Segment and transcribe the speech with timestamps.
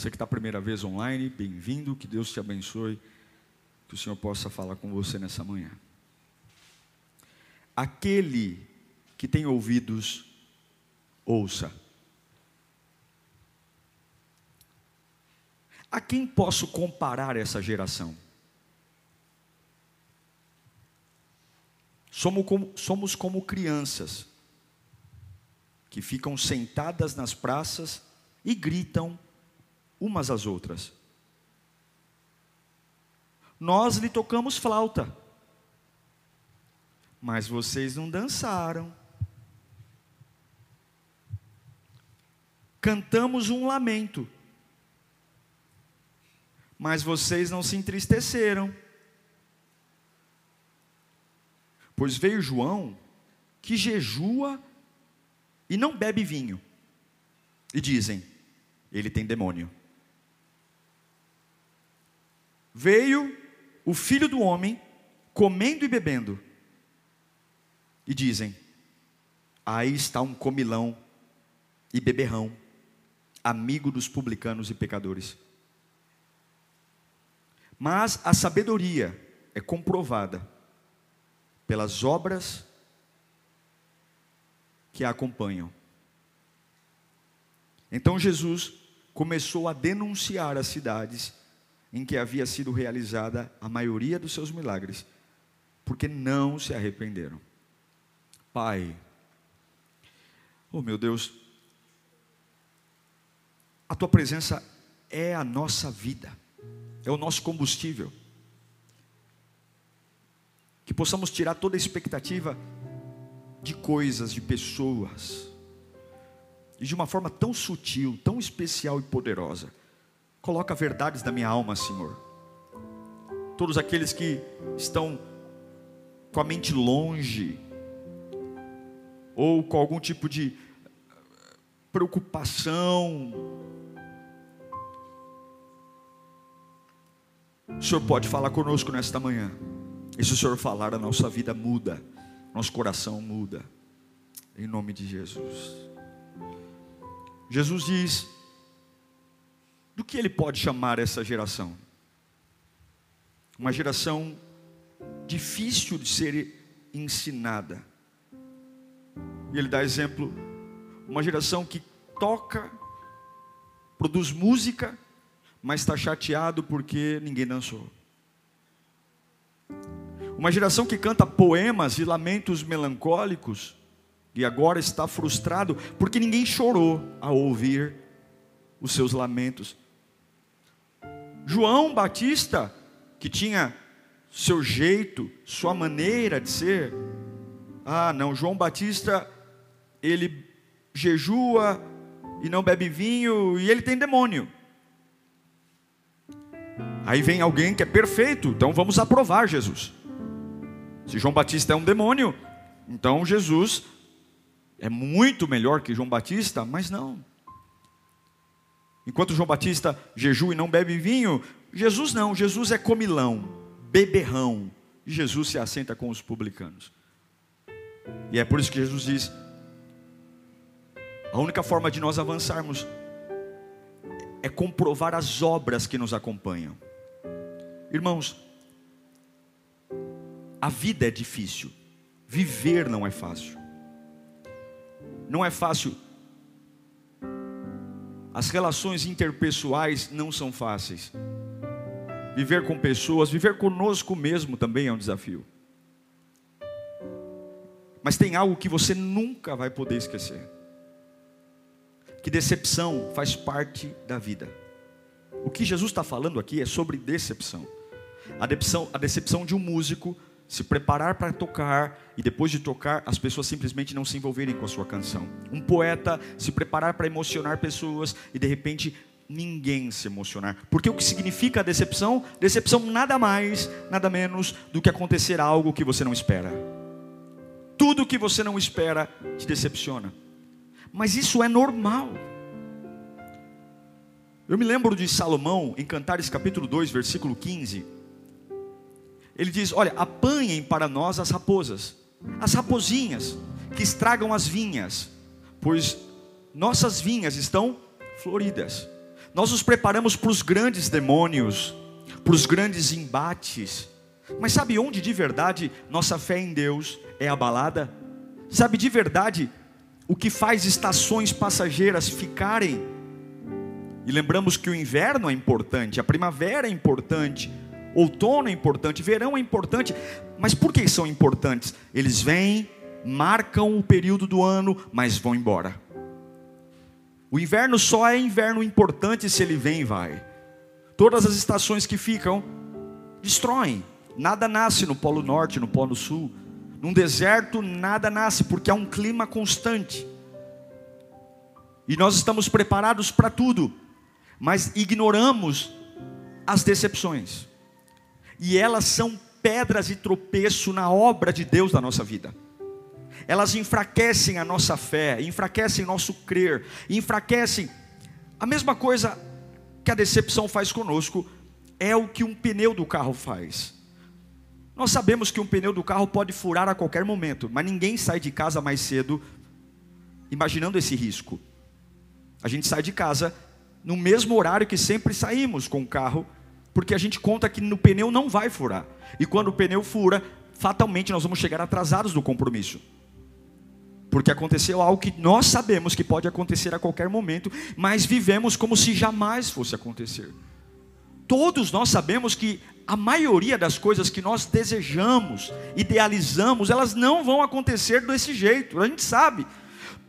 [0.00, 2.98] Você que está a primeira vez online, bem-vindo, que Deus te abençoe,
[3.86, 5.70] que o Senhor possa falar com você nessa manhã.
[7.76, 8.66] Aquele
[9.18, 10.24] que tem ouvidos,
[11.22, 11.70] ouça.
[15.92, 18.16] A quem posso comparar essa geração?
[22.10, 24.26] Somos como, somos como crianças
[25.90, 28.00] que ficam sentadas nas praças
[28.42, 29.18] e gritam
[30.00, 30.92] umas às outras.
[33.60, 35.14] Nós lhe tocamos flauta,
[37.20, 38.92] mas vocês não dançaram.
[42.80, 44.26] Cantamos um lamento,
[46.78, 48.74] mas vocês não se entristeceram.
[51.94, 52.96] Pois veio João,
[53.60, 54.58] que jejua
[55.68, 56.58] e não bebe vinho,
[57.74, 58.24] e dizem:
[58.90, 59.70] ele tem demônio.
[62.74, 63.36] Veio
[63.84, 64.80] o filho do homem
[65.34, 66.38] comendo e bebendo,
[68.06, 68.56] e dizem:
[69.64, 70.96] aí está um comilão
[71.92, 72.54] e beberrão,
[73.42, 75.36] amigo dos publicanos e pecadores.
[77.78, 79.18] Mas a sabedoria
[79.54, 80.46] é comprovada
[81.66, 82.64] pelas obras
[84.92, 85.72] que a acompanham.
[87.90, 88.74] Então Jesus
[89.14, 91.32] começou a denunciar as cidades
[91.92, 95.04] em que havia sido realizada a maioria dos seus milagres,
[95.84, 97.40] porque não se arrependeram.
[98.52, 98.96] Pai,
[100.70, 101.32] oh meu Deus,
[103.88, 104.62] a tua presença
[105.08, 106.36] é a nossa vida,
[107.04, 108.12] é o nosso combustível.
[110.84, 112.56] Que possamos tirar toda a expectativa
[113.62, 115.48] de coisas, de pessoas,
[116.80, 119.79] e de uma forma tão sutil, tão especial e poderosa
[120.40, 122.16] Coloca verdades da minha alma, Senhor.
[123.58, 124.40] Todos aqueles que
[124.76, 125.18] estão
[126.32, 127.58] com a mente longe,
[129.34, 130.56] ou com algum tipo de
[131.92, 133.32] preocupação,
[137.68, 139.50] o Senhor pode falar conosco nesta manhã.
[140.18, 142.02] E se o Senhor falar, a nossa vida muda,
[142.54, 143.62] nosso coração muda,
[144.56, 145.90] em nome de Jesus.
[147.50, 148.39] Jesus diz:
[150.00, 151.76] do que ele pode chamar essa geração?
[153.58, 154.34] Uma geração
[155.26, 157.84] difícil de ser ensinada.
[159.52, 160.32] E ele dá exemplo,
[161.06, 161.82] uma geração que
[162.18, 162.70] toca,
[163.98, 164.98] produz música,
[165.62, 167.86] mas está chateado porque ninguém dançou.
[170.38, 173.76] Uma geração que canta poemas e lamentos melancólicos,
[174.34, 177.96] e agora está frustrado porque ninguém chorou ao ouvir
[178.80, 179.76] os seus lamentos.
[181.46, 182.72] João Batista,
[183.18, 183.74] que tinha
[184.30, 186.94] seu jeito, sua maneira de ser.
[187.84, 189.28] Ah, não, João Batista,
[190.02, 190.46] ele
[190.94, 191.82] jejua
[192.42, 194.48] e não bebe vinho e ele tem demônio.
[197.04, 199.92] Aí vem alguém que é perfeito, então vamos aprovar Jesus.
[201.06, 202.34] Se João Batista é um demônio,
[202.88, 203.82] então Jesus
[204.78, 207.24] é muito melhor que João Batista, mas não.
[209.10, 213.42] Enquanto João Batista jejua e não bebe vinho, Jesus não, Jesus é comilão,
[213.90, 214.70] beberrão.
[215.04, 216.92] E Jesus se assenta com os publicanos.
[218.30, 219.32] E é por isso que Jesus diz:
[221.32, 222.86] a única forma de nós avançarmos
[224.44, 226.78] é comprovar as obras que nos acompanham.
[227.90, 228.36] Irmãos,
[230.60, 231.72] a vida é difícil,
[232.28, 233.58] viver não é fácil.
[235.28, 235.96] Não é fácil
[238.32, 241.12] as relações interpessoais não são fáceis.
[242.36, 245.44] Viver com pessoas, viver conosco mesmo também é um desafio.
[248.02, 250.48] Mas tem algo que você nunca vai poder esquecer:
[252.22, 254.48] que decepção faz parte da vida.
[255.44, 257.66] O que Jesus está falando aqui é sobre decepção.
[258.38, 260.16] A decepção, a decepção de um músico
[260.50, 264.64] se preparar para tocar e depois de tocar as pessoas simplesmente não se envolverem com
[264.64, 265.28] a sua canção.
[265.52, 268.96] Um poeta se preparar para emocionar pessoas e de repente
[269.28, 270.56] ninguém se emocionar.
[270.68, 272.24] Porque o que significa a decepção?
[272.40, 276.50] Decepção nada mais, nada menos do que acontecer algo que você não espera.
[277.78, 279.08] Tudo que você não espera
[279.38, 280.12] te decepciona.
[280.92, 282.10] Mas isso é normal.
[284.48, 287.99] Eu me lembro de Salomão, em Cantares capítulo 2, versículo 15.
[289.40, 291.96] Ele diz: Olha, apanhem para nós as raposas,
[292.38, 293.38] as raposinhas
[293.74, 295.08] que estragam as vinhas,
[295.62, 295.96] pois
[296.54, 297.78] nossas vinhas estão
[298.22, 298.86] floridas.
[299.32, 301.74] Nós nos preparamos para os grandes demônios,
[302.22, 303.88] para os grandes embates.
[304.38, 307.90] Mas sabe onde de verdade nossa fé em Deus é abalada?
[308.50, 309.50] Sabe de verdade
[310.06, 312.78] o que faz estações passageiras ficarem?
[314.06, 317.50] E lembramos que o inverno é importante, a primavera é importante,
[317.94, 319.94] outono é importante, verão é importante.
[320.38, 321.74] Mas por que são importantes?
[321.94, 322.68] Eles vêm,
[323.04, 325.80] marcam o período do ano, mas vão embora.
[327.30, 330.22] O inverno só é inverno importante se ele vem e vai.
[330.96, 332.42] Todas as estações que ficam
[333.22, 333.84] destroem.
[334.16, 336.30] Nada nasce no Polo Norte, no Polo Sul.
[336.82, 340.06] Num deserto nada nasce porque há um clima constante.
[341.86, 343.72] E nós estamos preparados para tudo,
[344.38, 345.74] mas ignoramos
[346.46, 347.49] as decepções.
[348.40, 352.34] E elas são pedras de tropeço na obra de Deus da nossa vida
[353.30, 357.70] elas enfraquecem a nossa fé, enfraquecem nosso crer, enfraquecem.
[358.40, 359.16] A mesma coisa
[359.84, 361.24] que a decepção faz conosco
[361.78, 363.74] é o que um pneu do carro faz.
[364.74, 368.18] Nós sabemos que um pneu do carro pode furar a qualquer momento, mas ninguém sai
[368.18, 369.22] de casa mais cedo
[370.28, 371.38] imaginando esse risco.
[372.42, 373.32] A gente sai de casa
[373.84, 376.26] no mesmo horário que sempre saímos com o carro,
[376.72, 378.86] porque a gente conta que no pneu não vai furar.
[379.18, 380.22] E quando o pneu fura,
[380.52, 382.80] fatalmente nós vamos chegar atrasados do compromisso.
[384.10, 388.76] Porque aconteceu algo que nós sabemos que pode acontecer a qualquer momento, mas vivemos como
[388.76, 390.32] se jamais fosse acontecer.
[391.28, 397.40] Todos nós sabemos que a maioria das coisas que nós desejamos, idealizamos, elas não vão
[397.40, 399.46] acontecer desse jeito, a gente sabe.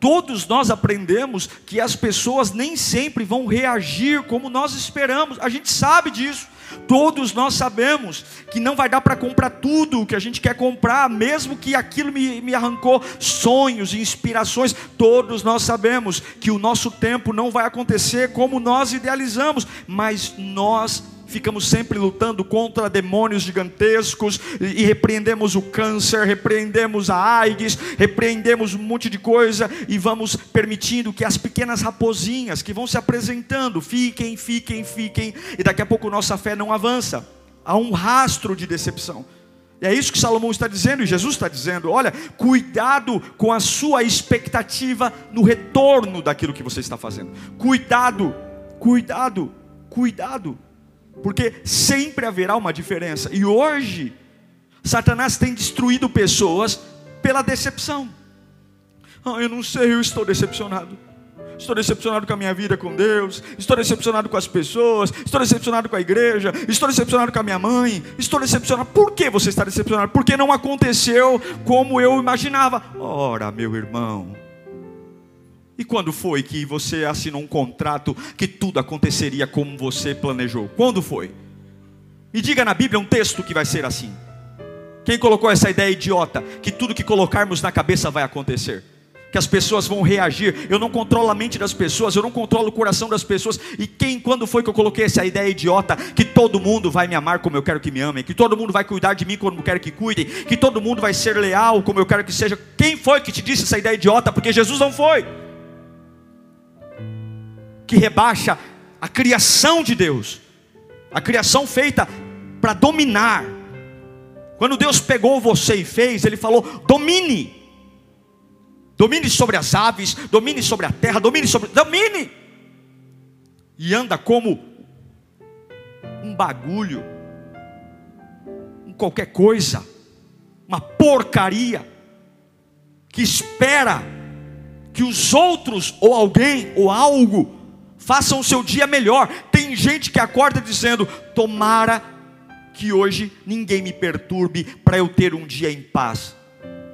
[0.01, 5.71] Todos nós aprendemos que as pessoas nem sempre vão reagir como nós esperamos, a gente
[5.71, 6.47] sabe disso.
[6.87, 10.55] Todos nós sabemos que não vai dar para comprar tudo o que a gente quer
[10.55, 14.75] comprar, mesmo que aquilo me, me arrancou sonhos e inspirações.
[14.97, 21.03] Todos nós sabemos que o nosso tempo não vai acontecer como nós idealizamos, mas nós
[21.31, 28.79] ficamos sempre lutando contra demônios gigantescos e repreendemos o câncer, repreendemos a AIDS, repreendemos um
[28.79, 34.35] monte de coisa e vamos permitindo que as pequenas raposinhas que vão se apresentando fiquem,
[34.35, 37.27] fiquem, fiquem e daqui a pouco nossa fé não avança.
[37.63, 39.25] Há um rastro de decepção.
[39.81, 43.59] E é isso que Salomão está dizendo, e Jesus está dizendo: olha, cuidado com a
[43.59, 47.31] sua expectativa no retorno daquilo que você está fazendo.
[47.57, 48.35] Cuidado,
[48.79, 49.51] cuidado,
[49.89, 50.57] cuidado
[51.23, 53.29] porque sempre haverá uma diferença.
[53.31, 54.13] E hoje,
[54.83, 56.79] Satanás tem destruído pessoas
[57.21, 58.09] pela decepção.
[59.23, 60.97] Ah, eu não sei, eu estou decepcionado.
[61.57, 65.87] Estou decepcionado com a minha vida com Deus, estou decepcionado com as pessoas, estou decepcionado
[65.87, 68.89] com a igreja, estou decepcionado com a minha mãe, estou decepcionado.
[68.89, 70.11] Por que você está decepcionado?
[70.11, 72.83] Porque não aconteceu como eu imaginava.
[72.97, 74.35] Ora, meu irmão,
[75.81, 80.69] e quando foi que você assinou um contrato que tudo aconteceria como você planejou?
[80.77, 81.31] Quando foi?
[82.31, 84.13] E diga na Bíblia um texto que vai ser assim.
[85.03, 88.83] Quem colocou essa ideia idiota que tudo que colocarmos na cabeça vai acontecer?
[89.31, 90.67] Que as pessoas vão reagir.
[90.69, 93.59] Eu não controlo a mente das pessoas, eu não controlo o coração das pessoas.
[93.79, 97.15] E quem, quando foi que eu coloquei essa ideia idiota que todo mundo vai me
[97.15, 99.57] amar como eu quero que me amem, que todo mundo vai cuidar de mim como
[99.57, 102.55] eu quero que cuidem, que todo mundo vai ser leal como eu quero que seja?
[102.77, 104.31] Quem foi que te disse essa ideia idiota?
[104.31, 105.25] Porque Jesus não foi
[107.91, 108.57] que rebaixa
[109.01, 110.39] a criação de Deus,
[111.11, 112.07] a criação feita
[112.61, 113.43] para dominar.
[114.57, 117.53] Quando Deus pegou você e fez, Ele falou: domine,
[118.95, 121.67] domine sobre as aves, domine sobre a terra, domine sobre.
[121.67, 122.31] Domine!
[123.77, 124.57] E anda como
[126.23, 127.03] um bagulho,
[128.87, 129.85] um qualquer coisa,
[130.65, 131.85] uma porcaria,
[133.09, 134.01] que espera
[134.93, 137.60] que os outros, ou alguém, ou algo,
[138.01, 139.27] façam o seu dia melhor.
[139.51, 141.05] Tem gente que acorda dizendo:
[141.35, 142.03] tomara
[142.73, 146.35] que hoje ninguém me perturbe para eu ter um dia em paz.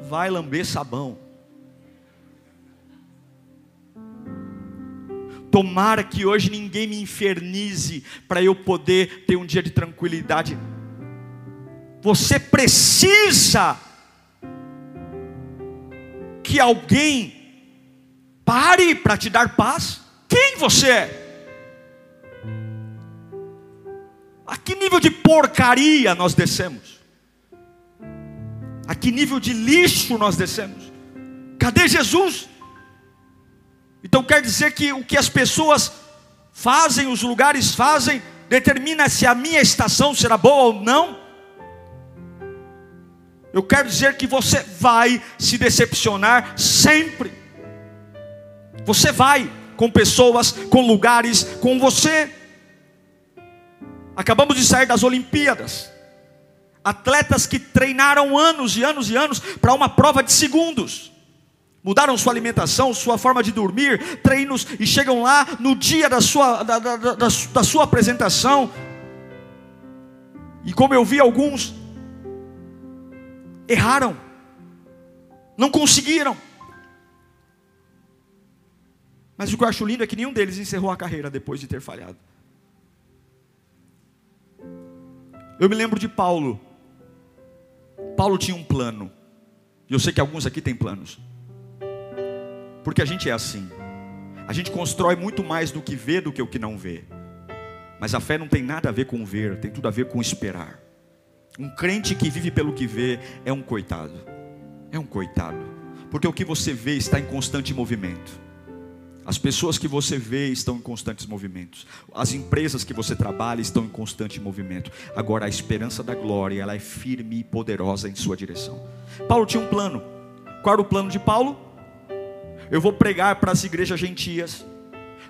[0.08, 1.18] Vai lamber sabão.
[5.50, 10.58] Tomara que hoje ninguém me infernize para eu poder ter um dia de tranquilidade.
[12.02, 13.78] Você precisa
[16.44, 17.34] que alguém
[18.46, 20.07] pare para te dar paz.
[20.28, 21.28] Quem você é?
[24.68, 27.00] que nível de porcaria nós descemos?
[28.86, 30.92] A que nível de lixo nós descemos?
[31.58, 32.50] Cadê Jesus?
[34.04, 35.90] Então quer dizer que o que as pessoas
[36.52, 41.18] fazem, os lugares fazem, determina se a minha estação será boa ou não?
[43.54, 47.32] Eu quero dizer que você vai se decepcionar sempre.
[48.84, 52.30] Você vai com pessoas, com lugares, com você.
[54.16, 55.90] Acabamos de sair das Olimpíadas.
[56.84, 61.12] Atletas que treinaram anos e anos e anos para uma prova de segundos.
[61.84, 66.64] Mudaram sua alimentação, sua forma de dormir, treinos, e chegam lá no dia da sua,
[66.64, 68.70] da, da, da, da sua apresentação.
[70.66, 71.74] E como eu vi alguns,
[73.68, 74.18] erraram,
[75.58, 76.36] não conseguiram.
[79.38, 81.68] Mas o que eu acho lindo é que nenhum deles encerrou a carreira depois de
[81.68, 82.18] ter falhado.
[85.60, 86.60] Eu me lembro de Paulo.
[88.16, 89.12] Paulo tinha um plano.
[89.90, 91.20] E eu sei que alguns aqui têm planos.
[92.84, 93.70] Porque a gente é assim.
[94.48, 97.04] A gente constrói muito mais do que vê do que o que não vê.
[98.00, 100.22] Mas a fé não tem nada a ver com ver, tem tudo a ver com
[100.22, 100.80] esperar.
[101.60, 104.14] Um crente que vive pelo que vê é um coitado.
[104.92, 105.58] É um coitado.
[106.12, 108.47] Porque o que você vê está em constante movimento.
[109.28, 111.86] As pessoas que você vê estão em constantes movimentos.
[112.16, 114.90] As empresas que você trabalha estão em constante movimento.
[115.18, 118.82] Agora a esperança da glória, ela é firme e poderosa em sua direção.
[119.28, 120.02] Paulo tinha um plano.
[120.64, 121.60] Qual era o plano de Paulo?
[122.72, 124.66] Eu vou pregar para as igrejas gentias.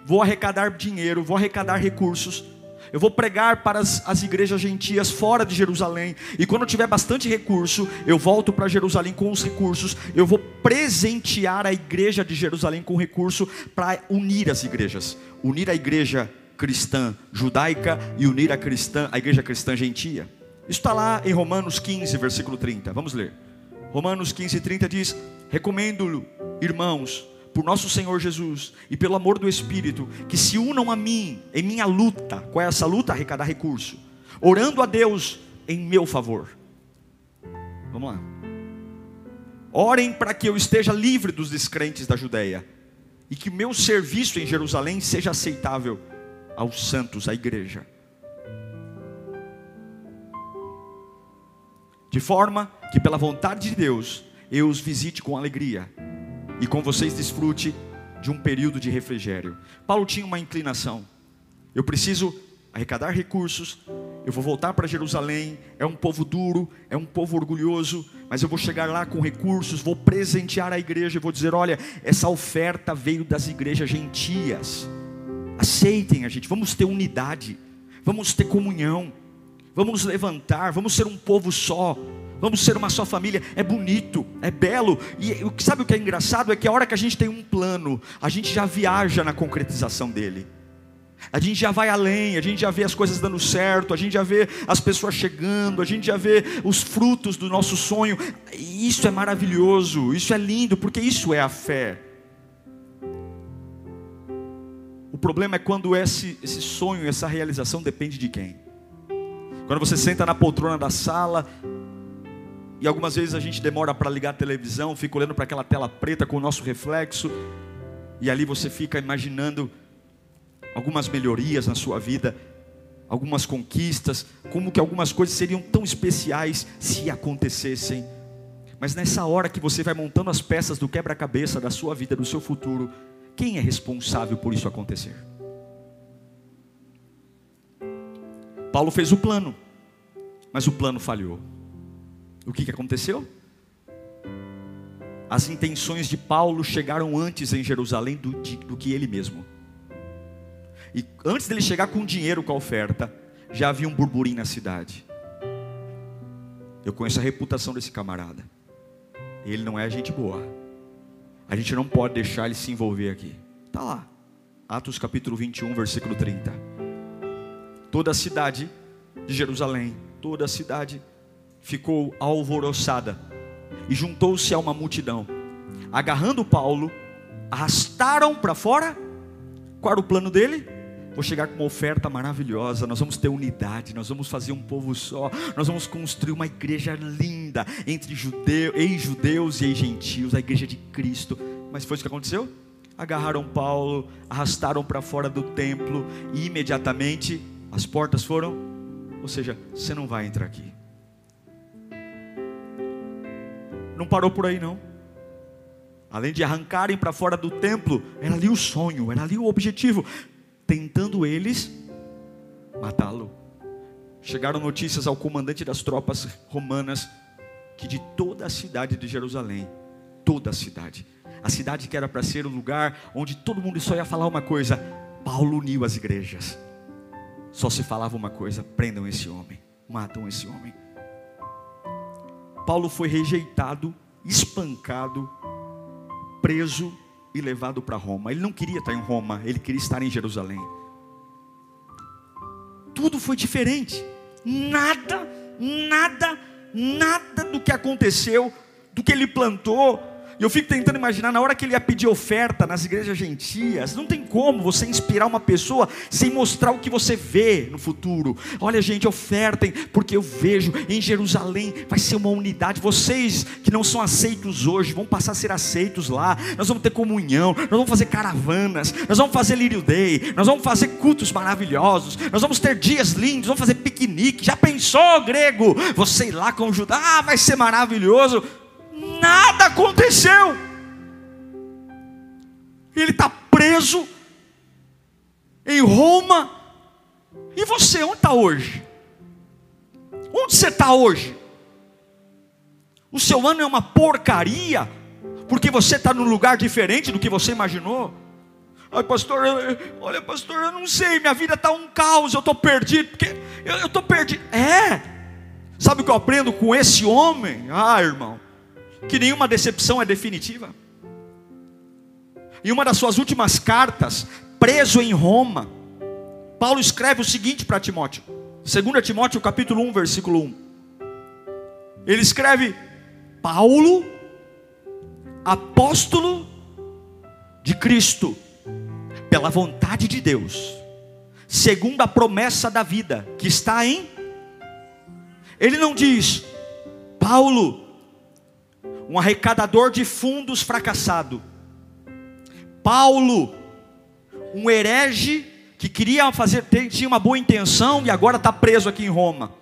[0.05, 2.45] Vou arrecadar dinheiro, vou arrecadar recursos
[2.91, 6.15] eu vou pregar para as, as igrejas gentias fora de Jerusalém.
[6.37, 9.95] E quando eu tiver bastante recurso, eu volto para Jerusalém com os recursos.
[10.15, 15.17] Eu vou presentear a igreja de Jerusalém com recurso para unir as igrejas.
[15.43, 20.27] Unir a igreja cristã judaica e unir a, cristã, a igreja cristã gentia.
[20.67, 22.91] Isso está lá em Romanos 15, versículo 30.
[22.91, 23.31] Vamos ler.
[23.91, 25.15] Romanos 15, 30 diz:
[25.49, 26.25] Recomendo,
[26.61, 27.25] irmãos,
[27.57, 31.63] por nosso Senhor Jesus e pelo amor do Espírito, que se unam a mim em
[31.63, 32.39] minha luta.
[32.39, 33.13] Qual é essa luta?
[33.13, 33.99] Arrecadar recurso.
[34.39, 36.55] Orando a Deus em meu favor.
[37.91, 38.21] Vamos lá.
[39.73, 42.63] Orem para que eu esteja livre dos descrentes da Judéia
[43.27, 45.99] e que meu serviço em Jerusalém seja aceitável
[46.55, 47.87] aos santos, à igreja.
[52.11, 55.89] De forma que, pela vontade de Deus, eu os visite com alegria
[56.59, 57.73] e com vocês desfrute
[58.21, 59.57] de um período de refrigério.
[59.85, 61.05] Paulo tinha uma inclinação.
[61.73, 62.33] Eu preciso
[62.73, 63.79] arrecadar recursos,
[64.25, 65.57] eu vou voltar para Jerusalém.
[65.79, 69.81] É um povo duro, é um povo orgulhoso, mas eu vou chegar lá com recursos,
[69.81, 74.87] vou presentear a igreja e vou dizer: olha, essa oferta veio das igrejas gentias.
[75.57, 77.57] Aceitem a gente, vamos ter unidade,
[78.03, 79.11] vamos ter comunhão,
[79.73, 81.97] vamos levantar, vamos ser um povo só.
[82.39, 83.41] Vamos ser uma só família.
[83.55, 84.99] É bonito, é belo.
[85.19, 86.51] E sabe o que é engraçado?
[86.51, 89.33] É que a hora que a gente tem um plano, a gente já viaja na
[89.33, 90.47] concretização dele.
[91.31, 94.13] A gente já vai além, a gente já vê as coisas dando certo, a gente
[94.13, 98.17] já vê as pessoas chegando, a gente já vê os frutos do nosso sonho.
[98.53, 101.99] Isso é maravilhoso, isso é lindo, porque isso é a fé.
[105.11, 108.55] O problema é quando esse, esse sonho, essa realização depende de quem?
[109.65, 111.45] Quando você senta na poltrona da sala,
[112.79, 115.89] e algumas vezes a gente demora para ligar a televisão, fica olhando para aquela tela
[115.89, 117.31] preta com o nosso reflexo,
[118.21, 119.69] e ali você fica imaginando
[120.75, 122.35] algumas melhorias na sua vida,
[123.09, 128.05] algumas conquistas, como que algumas coisas seriam tão especiais se acontecessem.
[128.79, 132.25] Mas nessa hora que você vai montando as peças do quebra-cabeça da sua vida, do
[132.25, 132.91] seu futuro,
[133.35, 135.15] quem é responsável por isso acontecer?
[138.71, 139.55] Paulo fez o plano,
[140.53, 141.56] mas o plano falhou.
[142.47, 143.27] O que, que aconteceu?
[145.29, 149.45] As intenções de Paulo chegaram antes em Jerusalém do, do que ele mesmo.
[150.95, 153.13] E antes dele chegar com dinheiro com a oferta,
[153.51, 155.05] já havia um burburinho na cidade.
[156.85, 158.49] Eu conheço a reputação desse camarada.
[159.45, 160.41] Ele não é gente boa.
[161.49, 163.35] A gente não pode deixar ele se envolver aqui.
[163.65, 164.07] Está lá.
[164.69, 166.53] Atos capítulo 21, versículo 30.
[167.91, 168.69] Toda a cidade
[169.25, 171.01] de Jerusalém, toda a cidade
[171.67, 173.19] ficou alvoroçada
[173.89, 175.27] e juntou-se a uma multidão.
[175.91, 176.89] Agarrando Paulo,
[177.51, 178.97] arrastaram para fora.
[179.81, 180.65] Qual era o plano dele?
[181.13, 182.87] Vou chegar com uma oferta maravilhosa.
[182.87, 185.29] Nós vamos ter unidade, nós vamos fazer um povo só.
[185.57, 191.37] Nós vamos construir uma igreja linda entre judeus, ex-judeus e ex-gentios, a igreja de Cristo.
[191.69, 192.47] Mas foi isso que aconteceu?
[192.97, 197.41] Agarraram Paulo, arrastaram para fora do templo e imediatamente
[197.73, 198.55] as portas foram
[199.21, 200.76] Ou seja, você não vai entrar aqui.
[203.97, 204.79] Não parou por aí não.
[206.09, 210.05] Além de arrancarem para fora do templo, era ali o sonho, era ali o objetivo,
[210.65, 211.71] tentando eles
[212.81, 213.31] matá-lo.
[214.21, 217.09] Chegaram notícias ao comandante das tropas romanas
[217.77, 219.67] que de toda a cidade de Jerusalém,
[220.23, 221.05] toda a cidade,
[221.43, 224.41] a cidade que era para ser o lugar onde todo mundo só ia falar uma
[224.41, 224.77] coisa:
[225.23, 226.57] Paulo uniu as igrejas.
[227.51, 230.73] Só se falava uma coisa: prendam esse homem, matam esse homem.
[232.67, 233.95] Paulo foi rejeitado,
[234.25, 235.29] espancado,
[236.41, 236.93] preso
[237.33, 238.29] e levado para Roma.
[238.29, 240.59] Ele não queria estar em Roma, ele queria estar em Jerusalém.
[242.93, 244.03] Tudo foi diferente.
[244.43, 245.25] Nada,
[245.57, 246.37] nada,
[246.73, 248.51] nada do que aconteceu,
[248.93, 250.03] do que ele plantou,
[250.39, 253.95] e eu fico tentando imaginar, na hora que ele ia pedir oferta nas igrejas gentias,
[253.95, 258.37] não tem como você inspirar uma pessoa sem mostrar o que você vê no futuro.
[258.59, 262.79] Olha, gente, ofertem, porque eu vejo em Jerusalém vai ser uma unidade.
[262.79, 266.37] Vocês que não são aceitos hoje vão passar a ser aceitos lá.
[266.55, 270.63] Nós vamos ter comunhão, nós vamos fazer caravanas, nós vamos fazer Lírio Day, nós vamos
[270.63, 274.45] fazer cultos maravilhosos, nós vamos ter dias lindos, vamos fazer piquenique.
[274.45, 275.75] Já pensou, grego?
[275.95, 278.43] Você ir lá com o Judá, ah, vai ser maravilhoso
[279.21, 280.55] nada aconteceu.
[282.95, 284.07] Ele está preso
[285.65, 286.51] em Roma.
[287.55, 288.83] E você, onde está hoje?
[290.33, 291.37] Onde você está hoje?
[293.11, 294.89] O seu ano é uma porcaria,
[295.47, 298.13] porque você está num lugar diferente do que você imaginou.
[298.91, 299.43] Ai, pastor,
[299.99, 303.35] olha, pastor, eu não sei, minha vida está um caos, eu estou perdido, porque
[303.65, 304.43] eu estou perdido.
[304.51, 305.01] É,
[305.77, 307.67] sabe o que eu aprendo com esse homem?
[307.69, 308.39] Ah, irmão,
[309.07, 310.73] que nenhuma decepção é definitiva.
[312.63, 314.27] Em uma das suas últimas cartas,
[314.59, 315.69] preso em Roma,
[316.59, 318.23] Paulo escreve o seguinte para Timóteo,
[318.63, 320.55] 2 Timóteo capítulo 1, versículo 1.
[322.05, 322.75] Ele escreve:
[323.41, 324.03] Paulo,
[325.45, 326.47] apóstolo
[327.63, 328.35] de Cristo,
[329.29, 330.73] pela vontade de Deus,
[331.47, 334.09] segundo a promessa da vida que está em.
[335.59, 336.43] Ele não diz,
[337.19, 337.86] Paulo,
[339.09, 341.41] um arrecadador de fundos fracassado.
[342.83, 343.53] Paulo,
[344.53, 345.45] um herege
[345.77, 349.53] que queria fazer, tinha uma boa intenção e agora está preso aqui em Roma.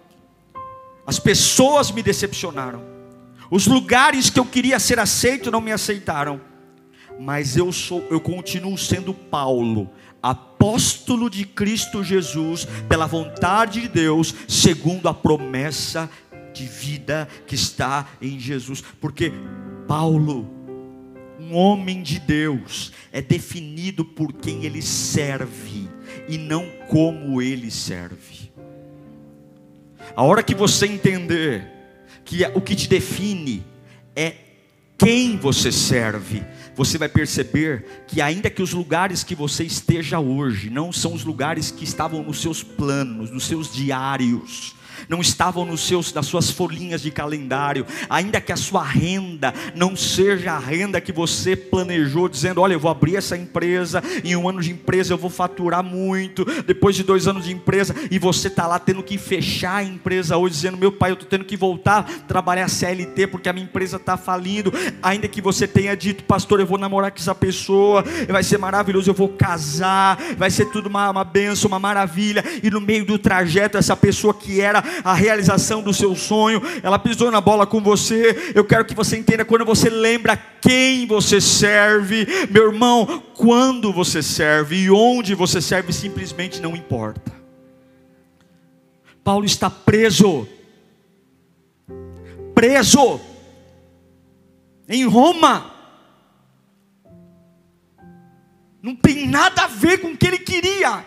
[1.05, 2.81] As pessoas me decepcionaram.
[3.51, 6.41] Os lugares que eu queria ser aceito não me aceitaram.
[7.19, 9.89] Mas eu sou, eu continuo sendo Paulo,
[10.21, 16.09] apóstolo de Cristo Jesus, pela vontade de Deus, segundo a promessa
[16.55, 19.31] de vida que está em Jesus, porque
[19.87, 20.49] Paulo,
[21.39, 25.89] um homem de Deus, é definido por quem ele serve
[26.29, 28.51] e não como ele serve.
[30.15, 31.67] A hora que você entender
[32.23, 33.63] que o que te define
[34.15, 34.35] é
[34.97, 40.69] quem você serve, você vai perceber que, ainda que os lugares que você esteja hoje
[40.69, 44.73] não são os lugares que estavam nos seus planos, nos seus diários,
[45.09, 49.95] não estavam nos seus, nas suas folhinhas de calendário, ainda que a sua renda não
[49.95, 54.47] seja a renda que você planejou, dizendo: Olha, eu vou abrir essa empresa, em um
[54.47, 58.47] ano de empresa eu vou faturar muito, depois de dois anos de empresa, e você
[58.47, 61.57] está lá tendo que fechar a empresa hoje, dizendo: Meu pai, eu estou tendo que
[61.57, 66.23] voltar a trabalhar CLT porque a minha empresa está falindo, ainda que você tenha dito,
[66.23, 70.65] pastor, eu vou namorar com essa pessoa, vai ser maravilhoso, eu vou casar, vai ser
[70.65, 74.83] tudo uma, uma benção, uma maravilha, e no meio do trajeto, essa pessoa que era
[75.03, 78.53] a realização do seu sonho, ela pisou na bola com você.
[78.53, 84.21] Eu quero que você entenda quando você lembra quem você serve, meu irmão, quando você
[84.21, 87.33] serve e onde você serve simplesmente não importa.
[89.23, 90.47] Paulo está preso,
[92.53, 93.19] preso
[94.87, 95.71] em Roma.
[98.81, 101.03] Não tem nada a ver com o que ele queria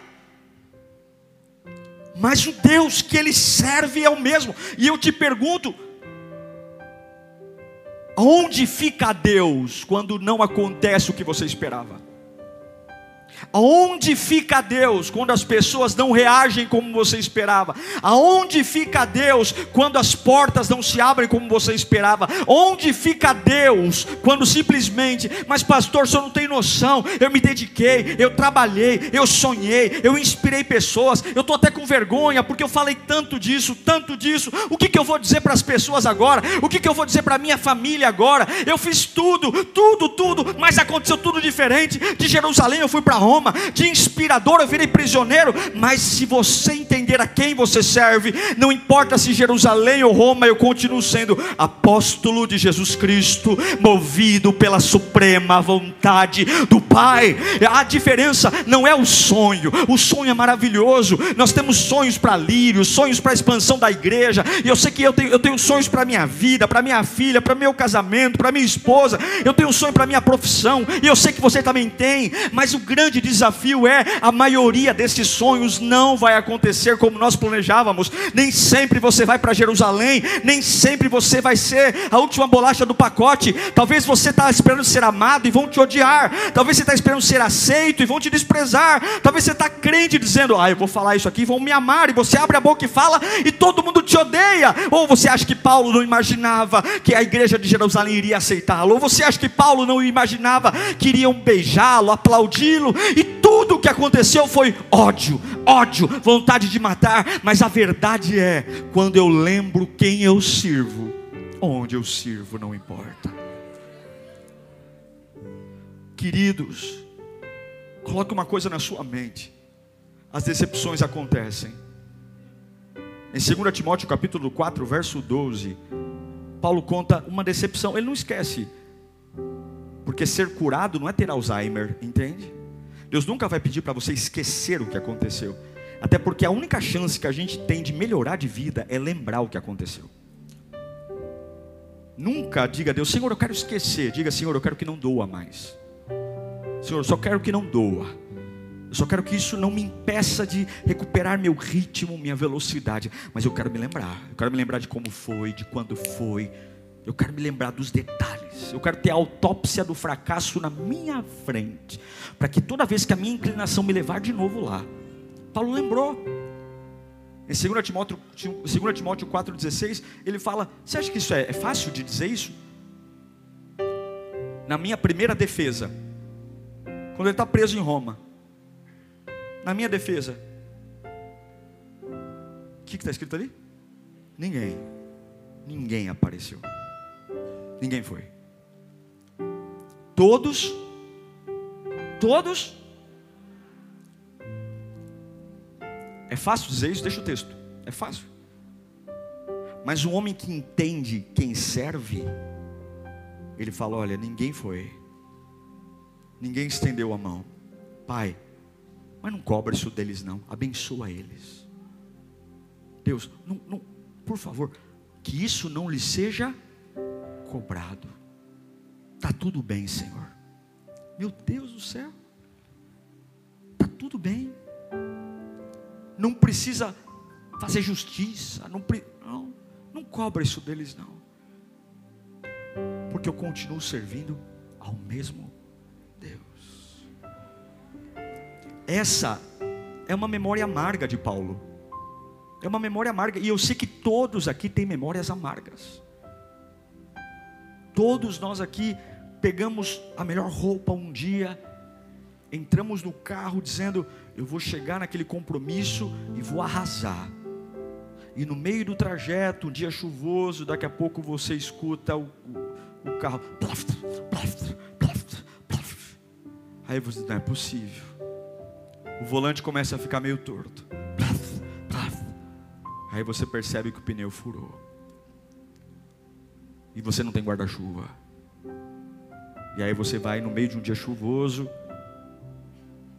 [2.19, 4.55] mas o Deus que ele serve é o mesmo.
[4.77, 5.75] E eu te pergunto:
[8.17, 12.08] onde fica Deus quando não acontece o que você esperava?
[13.51, 17.75] Aonde fica Deus quando as pessoas não reagem como você esperava?
[18.03, 22.29] Aonde fica Deus quando as portas não se abrem como você esperava?
[22.47, 28.37] Onde fica Deus quando simplesmente, mas pastor, senhor não tem noção, eu me dediquei, eu
[28.37, 33.39] trabalhei, eu sonhei, eu inspirei pessoas, eu estou até com vergonha porque eu falei tanto
[33.39, 34.53] disso, tanto disso.
[34.69, 36.43] O que, que eu vou dizer para as pessoas agora?
[36.61, 38.47] O que, que eu vou dizer para minha família agora?
[38.67, 41.99] Eu fiz tudo, tudo, tudo, mas aconteceu tudo diferente.
[42.15, 46.73] De Jerusalém eu fui para Roma Roma, de inspirador eu virei prisioneiro, mas se você
[46.73, 52.45] entender a quem você serve, não importa se Jerusalém ou Roma, eu continuo sendo apóstolo
[52.49, 57.37] de Jesus Cristo, movido pela suprema vontade do Pai.
[57.71, 61.17] A diferença não é o sonho, o sonho é maravilhoso.
[61.37, 65.13] Nós temos sonhos para lírio, sonhos para expansão da igreja, e eu sei que eu
[65.13, 68.67] tenho, eu tenho sonhos para minha vida, para minha filha, para meu casamento, para minha
[68.67, 72.33] esposa, eu tenho um sonho para minha profissão, e eu sei que você também tem,
[72.51, 78.11] mas o grande desafio é a maioria desses sonhos não vai acontecer como nós planejávamos.
[78.35, 82.95] Nem sempre você vai para Jerusalém, nem sempre você vai ser a última bolacha do
[82.95, 83.53] pacote.
[83.75, 86.33] Talvez você está esperando ser amado e vão te odiar.
[86.53, 89.03] Talvez você está esperando ser aceito e vão te desprezar.
[89.23, 92.11] Talvez você está crente dizendo, ah, eu vou falar isso aqui, vão me amar.
[92.11, 94.75] E você abre a boca e fala e todo mundo te odeia.
[94.91, 98.95] Ou você acha que Paulo não imaginava que a igreja de Jerusalém iria aceitá-lo?
[98.95, 102.95] Ou você acha que Paulo não imaginava que iriam beijá-lo, aplaudi-lo?
[103.19, 107.41] E tudo o que aconteceu foi ódio, ódio, vontade de matar.
[107.43, 111.13] Mas a verdade é, quando eu lembro quem eu sirvo,
[111.61, 113.35] onde eu sirvo não importa.
[116.17, 117.05] Queridos,
[118.05, 119.53] coloque uma coisa na sua mente:
[120.33, 121.73] as decepções acontecem.
[123.35, 125.77] Em 2 Timóteo capítulo 4, verso 12,
[126.61, 128.69] Paulo conta uma decepção, ele não esquece,
[130.05, 132.58] porque ser curado não é ter Alzheimer, entende?
[133.11, 135.57] Deus nunca vai pedir para você esquecer o que aconteceu,
[136.01, 139.41] até porque a única chance que a gente tem de melhorar de vida é lembrar
[139.41, 140.05] o que aconteceu.
[142.17, 144.11] Nunca diga a Deus, Senhor, eu quero esquecer.
[144.11, 145.79] Diga, Senhor, eu quero que não doa mais.
[146.83, 148.09] Senhor, eu só quero que não doa.
[148.89, 153.09] Eu só quero que isso não me impeça de recuperar meu ritmo, minha velocidade.
[153.33, 154.27] Mas eu quero me lembrar.
[154.31, 156.51] Eu quero me lembrar de como foi, de quando foi.
[157.09, 158.71] Eu quero me lembrar dos detalhes.
[158.71, 161.99] Eu quero ter a autópsia do fracasso na minha frente.
[162.39, 164.85] Para que toda vez que a minha inclinação me levar de novo lá.
[165.55, 166.23] Paulo lembrou.
[167.49, 171.91] Em 2 Timóteo, 2 Timóteo 4,16, ele fala: Você acha que isso é, é fácil
[171.91, 172.53] de dizer isso?
[174.69, 175.91] Na minha primeira defesa,
[177.17, 178.19] quando ele está preso em Roma,
[179.65, 180.39] na minha defesa,
[182.03, 183.51] o que está escrito ali?
[184.37, 184.77] Ninguém,
[185.67, 186.61] ninguém apareceu,
[187.81, 188.25] ninguém foi.
[190.15, 190.73] Todos,
[192.21, 192.77] todos.
[196.31, 197.03] É fácil dizer isso?
[197.03, 197.57] Deixa o texto.
[197.87, 198.27] É fácil.
[199.85, 202.25] Mas o homem que entende quem serve,
[203.57, 204.93] ele fala: olha, ninguém foi,
[206.41, 207.45] ninguém estendeu a mão.
[208.07, 208.37] Pai,
[209.23, 210.43] mas não cobra isso deles, não.
[210.49, 211.67] Abençoa eles.
[213.05, 213.81] Deus, não, não,
[214.27, 214.71] por favor,
[215.23, 216.55] que isso não lhe seja
[217.49, 218.09] cobrado.
[219.17, 220.29] Está tudo bem, Senhor.
[221.19, 222.13] Meu Deus do céu.
[223.73, 224.55] Está tudo bem.
[226.17, 226.95] Não precisa
[227.61, 228.69] fazer justiça.
[228.69, 228.85] Não,
[229.25, 229.55] não,
[229.93, 231.19] não cobra isso deles, não.
[233.11, 234.39] Porque eu continuo servindo
[234.79, 235.59] ao mesmo
[238.89, 239.39] Essa
[240.09, 241.61] é uma memória amarga de Paulo.
[242.63, 243.39] É uma memória amarga.
[243.39, 246.03] E eu sei que todos aqui têm memórias amargas.
[247.99, 248.97] Todos nós aqui
[249.41, 251.61] pegamos a melhor roupa um dia,
[252.53, 254.07] entramos no carro dizendo:
[254.37, 257.29] Eu vou chegar naquele compromisso e vou arrasar.
[258.37, 262.31] E no meio do trajeto, um dia chuvoso, daqui a pouco você escuta o,
[263.05, 263.41] o, o carro.
[266.87, 268.05] Aí você não é possível
[269.21, 270.87] o volante começa a ficar meio torto.
[273.11, 274.88] Aí você percebe que o pneu furou.
[276.99, 278.11] E você não tem guarda-chuva.
[279.77, 281.71] E aí você vai no meio de um dia chuvoso.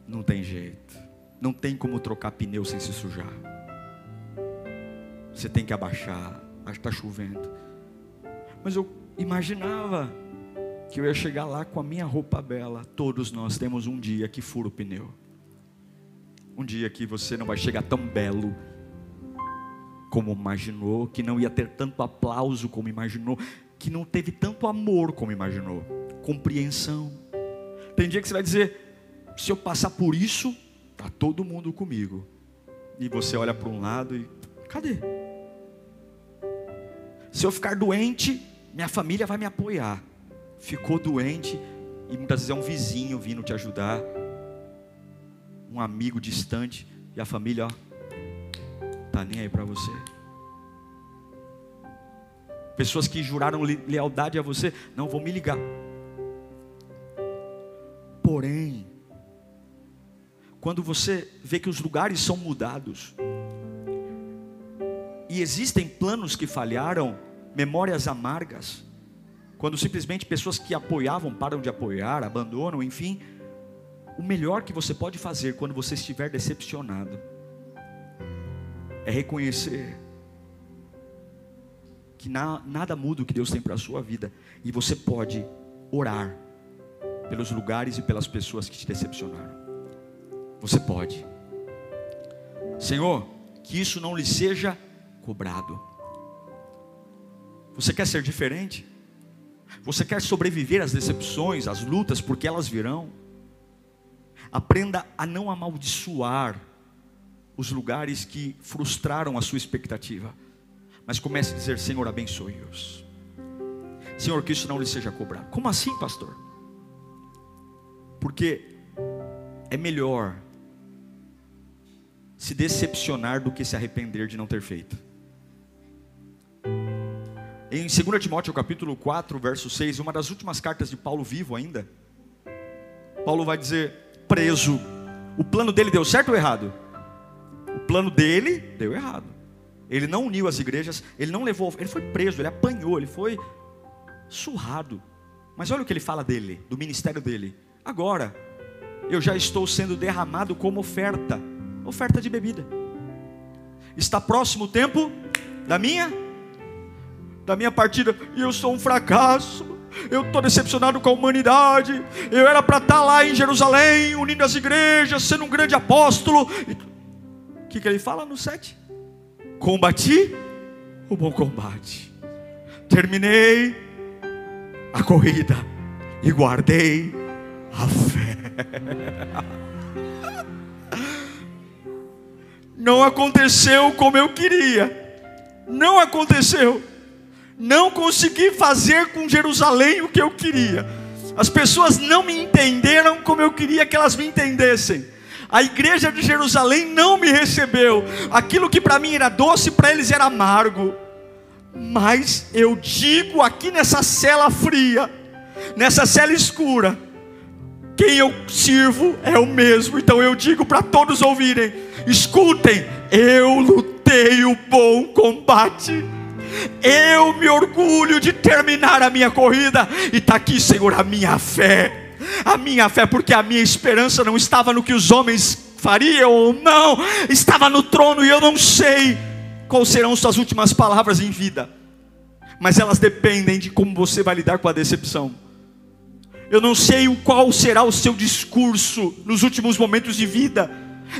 [0.05, 0.97] Não tem jeito.
[1.39, 3.31] Não tem como trocar pneu sem se sujar.
[5.33, 6.43] Você tem que abaixar.
[6.69, 7.49] Está chovendo.
[8.61, 8.85] Mas eu
[9.17, 10.11] imaginava
[10.91, 12.83] que eu ia chegar lá com a minha roupa bela.
[12.83, 15.13] Todos nós temos um dia que fura o pneu
[16.57, 18.53] um dia que você não vai chegar tão belo
[20.09, 23.37] como imaginou, que não ia ter tanto aplauso como imaginou,
[23.79, 25.83] que não teve tanto amor como imaginou,
[26.21, 27.11] compreensão.
[27.95, 30.55] Tem dia que você vai dizer: se eu passar por isso,
[30.95, 32.27] tá todo mundo comigo.
[32.99, 34.29] E você olha para um lado e
[34.67, 34.97] cadê?
[37.31, 38.41] Se eu ficar doente,
[38.73, 40.03] minha família vai me apoiar.
[40.59, 41.57] Ficou doente
[42.09, 44.01] e muitas vezes é um vizinho vindo te ajudar
[45.71, 47.69] um amigo distante e a família, ó,
[49.11, 49.91] tá nem aí para você.
[52.79, 55.57] Pessoas que juraram lealdade a você, não vão me ligar.
[58.23, 58.87] Porém,
[60.61, 63.13] quando você vê que os lugares são mudados,
[65.27, 67.19] e existem planos que falharam,
[67.53, 68.81] memórias amargas,
[69.57, 73.19] quando simplesmente pessoas que apoiavam param de apoiar, abandonam, enfim,
[74.17, 77.19] o melhor que você pode fazer quando você estiver decepcionado
[79.05, 79.99] é reconhecer
[82.19, 84.31] que na, nada muda o que Deus tem para a sua vida,
[84.63, 85.43] e você pode
[85.89, 86.35] orar
[87.29, 89.57] pelos lugares e pelas pessoas que te decepcionaram.
[90.59, 91.25] Você pode,
[92.77, 93.25] Senhor,
[93.63, 94.77] que isso não lhe seja
[95.21, 95.79] cobrado.
[97.73, 98.85] Você quer ser diferente?
[99.83, 103.09] Você quer sobreviver às decepções, às lutas, porque elas virão?
[104.51, 106.59] Aprenda a não amaldiçoar
[107.55, 110.33] os lugares que frustraram a sua expectativa,
[111.09, 113.03] mas comece a dizer: Senhor, abençoe-os.
[114.15, 115.47] Senhor, que isso não lhe seja cobrado.
[115.49, 116.37] Como assim, pastor?
[118.19, 118.77] Porque
[119.71, 120.35] é melhor
[122.37, 124.95] se decepcionar do que se arrepender de não ter feito.
[127.71, 131.89] Em 2 Timóteo capítulo 4, verso 6, uma das últimas cartas de Paulo vivo ainda,
[133.25, 133.93] Paulo vai dizer:
[134.27, 134.79] preso,
[135.39, 136.71] o plano dele deu certo ou errado?
[137.75, 139.38] O plano dele deu errado.
[139.89, 143.37] Ele não uniu as igrejas, ele não levou, ele foi preso, ele apanhou, ele foi
[144.27, 145.01] surrado.
[145.57, 147.55] Mas olha o que ele fala dele, do ministério dele.
[147.83, 148.35] Agora,
[149.09, 151.41] eu já estou sendo derramado como oferta,
[151.83, 152.65] oferta de bebida.
[153.97, 155.11] Está próximo o tempo
[155.67, 156.11] da minha
[157.45, 159.65] da minha partida, e eu sou um fracasso.
[160.11, 162.05] Eu estou decepcionado com a humanidade.
[162.29, 166.43] Eu era para estar tá lá em Jerusalém, unindo as igrejas, sendo um grande apóstolo.
[166.43, 168.78] O que, que ele fala no 7?
[169.59, 170.35] Combati
[171.09, 172.13] o bom combate,
[172.87, 173.75] terminei
[174.93, 175.55] a corrida
[176.23, 177.13] e guardei
[177.73, 178.37] a fé.
[182.77, 185.21] Não aconteceu como eu queria,
[185.67, 186.81] não aconteceu
[187.59, 190.87] não consegui fazer com Jerusalém o que eu queria.
[191.35, 195.05] As pessoas não me entenderam como eu queria que elas me entendessem.
[195.49, 198.05] A igreja de Jerusalém não me recebeu.
[198.29, 200.93] Aquilo que para mim era doce, para eles era amargo.
[201.75, 205.09] Mas eu digo aqui nessa cela fria,
[205.75, 206.97] nessa cela escura,
[207.97, 209.97] quem eu sirvo é o mesmo.
[209.97, 211.73] Então eu digo para todos ouvirem:
[212.05, 216.05] escutem, eu lutei o bom combate.
[216.81, 221.98] Eu me orgulho de terminar a minha corrida, e está aqui, Senhor, a minha fé.
[222.43, 226.53] A minha fé, porque a minha esperança não estava no que os homens fariam ou
[226.53, 226.97] não,
[227.29, 229.17] estava no trono e eu não sei
[229.67, 231.69] quais serão suas últimas palavras em vida,
[232.59, 235.33] mas elas dependem de como você vai lidar com a decepção.
[236.51, 240.69] Eu não sei qual será o seu discurso nos últimos momentos de vida,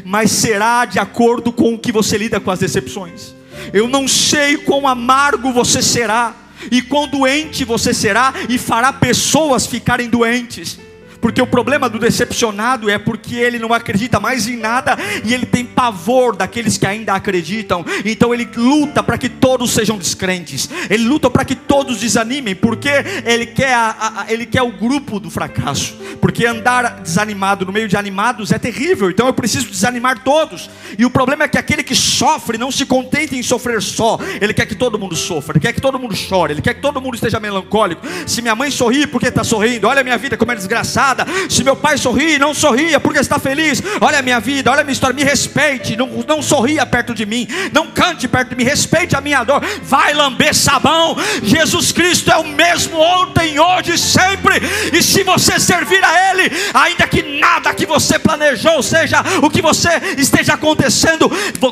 [0.04, 3.34] mas será de acordo com o que você lida com as decepções.
[3.72, 6.36] Eu não sei quão amargo você será,
[6.72, 10.80] e quão doente você será, e fará pessoas ficarem doentes.
[11.22, 15.46] Porque o problema do decepcionado é porque ele não acredita mais em nada e ele
[15.46, 17.86] tem pavor daqueles que ainda acreditam.
[18.06, 20.70] Então ele luta para que todos sejam descrentes.
[20.90, 22.90] Ele luta para que todos desanimem, porque
[23.26, 25.98] ele quer, a, a, ele quer o grupo do fracasso.
[26.22, 29.10] Porque andar desanimado no meio de animados é terrível.
[29.10, 30.70] Então eu preciso desanimar todos.
[30.98, 34.18] E o problema é que aquele que sofre não se contenta em sofrer só.
[34.40, 35.54] Ele quer que todo mundo sofra.
[35.54, 36.54] Ele quer que todo mundo chore.
[36.54, 38.02] Ele quer que todo mundo esteja melancólico.
[38.26, 39.88] Se minha mãe sorri, porque está sorrindo?
[39.88, 41.09] Olha a minha vida como é desgraçada
[41.50, 43.82] Se meu pai sorri, não sorria porque está feliz.
[44.00, 45.16] Olha a minha vida, olha a minha história.
[45.16, 47.48] Me respeite, não, não sorria perto de mim.
[47.74, 49.62] Não cante perto de mim, respeite a minha dor.
[49.84, 51.18] Vai lamber sabão.
[51.42, 54.56] Jesus Cristo é o mesmo ontem, hoje, sempre.
[54.94, 59.62] E se você servir a Ele, ainda que nada que você planejou, seja o que
[59.62, 61.30] você esteja acontecendo,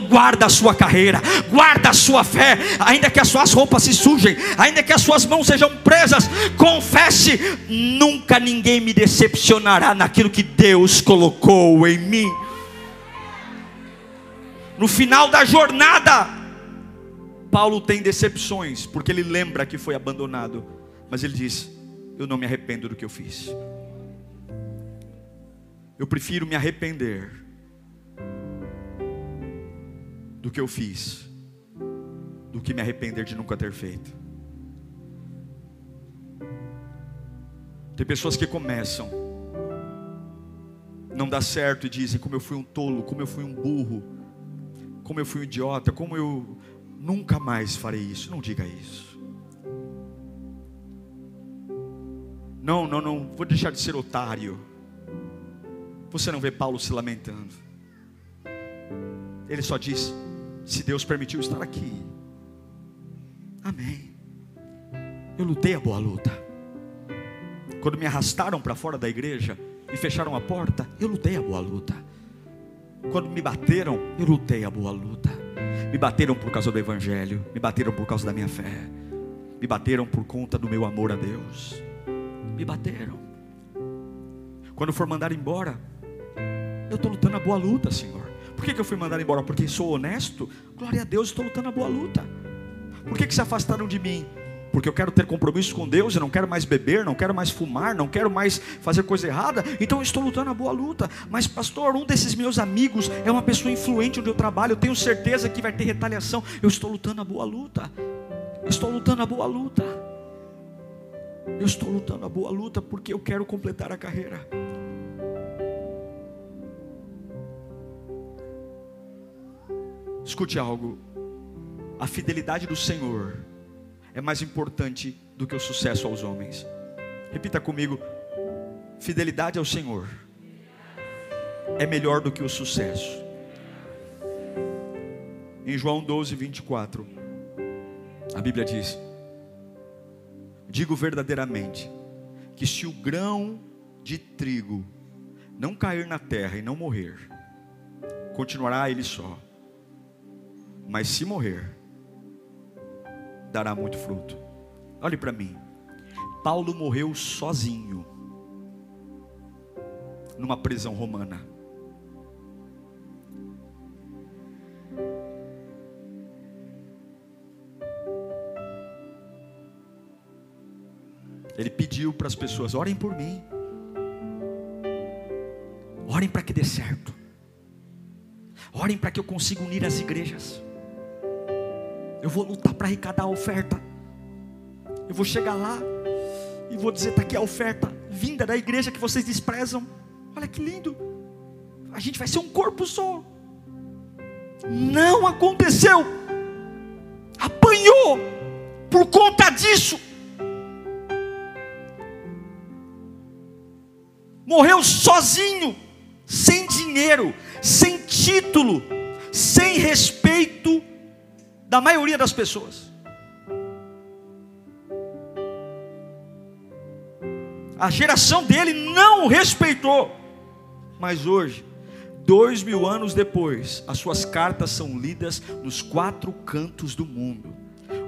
[0.10, 4.38] guarda a sua carreira, guarda a sua fé, ainda que as suas roupas se sujem,
[4.58, 10.42] ainda que as suas mãos sejam presas, confesse: nunca ninguém me decepcionou decepcionará naquilo que
[10.42, 12.28] Deus colocou em mim.
[14.78, 16.28] No final da jornada,
[17.52, 20.66] Paulo tem decepções, porque ele lembra que foi abandonado,
[21.10, 21.70] mas ele diz:
[22.18, 23.50] Eu não me arrependo do que eu fiz.
[26.00, 27.32] Eu prefiro me arrepender
[30.40, 31.28] do que eu fiz,
[32.52, 34.16] do que me arrepender de nunca ter feito.
[37.98, 39.10] Tem pessoas que começam,
[41.16, 44.04] não dá certo e dizem como eu fui um tolo, como eu fui um burro,
[45.04, 46.60] como eu fui um idiota, como eu
[46.96, 48.30] nunca mais farei isso.
[48.30, 49.20] Não diga isso.
[52.62, 54.60] Não, não, não, vou deixar de ser otário.
[56.12, 57.56] Você não vê Paulo se lamentando.
[59.50, 60.14] Ele só diz:
[60.64, 62.06] se Deus permitiu estar aqui.
[63.64, 64.16] Amém.
[65.36, 66.47] Eu lutei a boa luta.
[67.88, 69.58] Quando me arrastaram para fora da igreja
[69.90, 71.96] e fecharam a porta, eu lutei a boa luta.
[73.14, 75.30] Quando me bateram, eu lutei a boa luta.
[75.90, 78.90] Me bateram por causa do Evangelho, me bateram por causa da minha fé,
[79.62, 81.82] me bateram por conta do meu amor a Deus.
[82.58, 83.18] Me bateram.
[84.76, 85.80] Quando for mandar embora,
[86.90, 88.30] eu estou lutando a boa luta, Senhor.
[88.54, 89.44] Por que, que eu fui mandado embora?
[89.44, 90.50] Porque sou honesto?
[90.76, 92.22] Glória a Deus, estou lutando a boa luta.
[93.08, 94.26] Por que, que se afastaram de mim?
[94.78, 97.50] Porque eu quero ter compromisso com Deus, eu não quero mais beber, não quero mais
[97.50, 101.10] fumar, não quero mais fazer coisa errada, então eu estou lutando a boa luta.
[101.32, 104.96] Mas, pastor, um desses meus amigos é uma pessoa influente onde eu trabalho, eu tenho
[104.96, 106.44] certeza que vai ter retaliação.
[106.62, 107.92] Eu estou lutando a boa luta.
[108.62, 109.84] Eu estou lutando a boa luta.
[111.60, 114.48] Eu estou lutando a boa luta porque eu quero completar a carreira.
[120.24, 121.00] Escute algo.
[122.00, 123.40] A fidelidade do Senhor
[124.18, 126.66] é mais importante do que o sucesso aos homens.
[127.32, 128.00] Repita comigo:
[129.00, 130.08] fidelidade ao Senhor
[131.78, 133.24] é melhor do que o sucesso.
[135.64, 137.08] Em João 12, 24,
[138.34, 138.98] a Bíblia diz:
[140.68, 141.88] Digo verdadeiramente
[142.56, 143.60] que se o grão
[144.02, 144.84] de trigo
[145.60, 147.30] não cair na terra e não morrer,
[148.36, 149.38] continuará ele só
[150.88, 151.77] mas se morrer,
[153.58, 154.38] dará muito fruto.
[155.02, 155.58] Olhe para mim.
[156.44, 158.06] Paulo morreu sozinho,
[160.38, 161.42] numa prisão romana.
[171.58, 173.42] Ele pediu para as pessoas: orem por mim,
[176.08, 177.12] orem para que dê certo,
[178.72, 180.67] orem para que eu consiga unir as igrejas.
[182.28, 183.82] Eu vou lutar para arrecadar a oferta.
[185.08, 185.78] Eu vou chegar lá
[186.70, 189.88] e vou dizer: está aqui a oferta vinda da igreja que vocês desprezam.
[190.36, 190.94] Olha que lindo.
[191.94, 193.24] A gente vai ser um corpo só.
[194.70, 196.04] Não aconteceu.
[197.40, 198.20] Apanhou
[198.90, 199.98] por conta disso.
[204.46, 205.74] Morreu sozinho,
[206.26, 208.84] sem dinheiro, sem título,
[209.32, 210.27] sem respeito
[211.68, 212.92] da maioria das pessoas.
[217.80, 220.12] A geração dele não o respeitou.
[221.00, 221.64] Mas hoje,
[222.26, 227.54] dois mil anos depois, as suas cartas são lidas nos quatro cantos do mundo.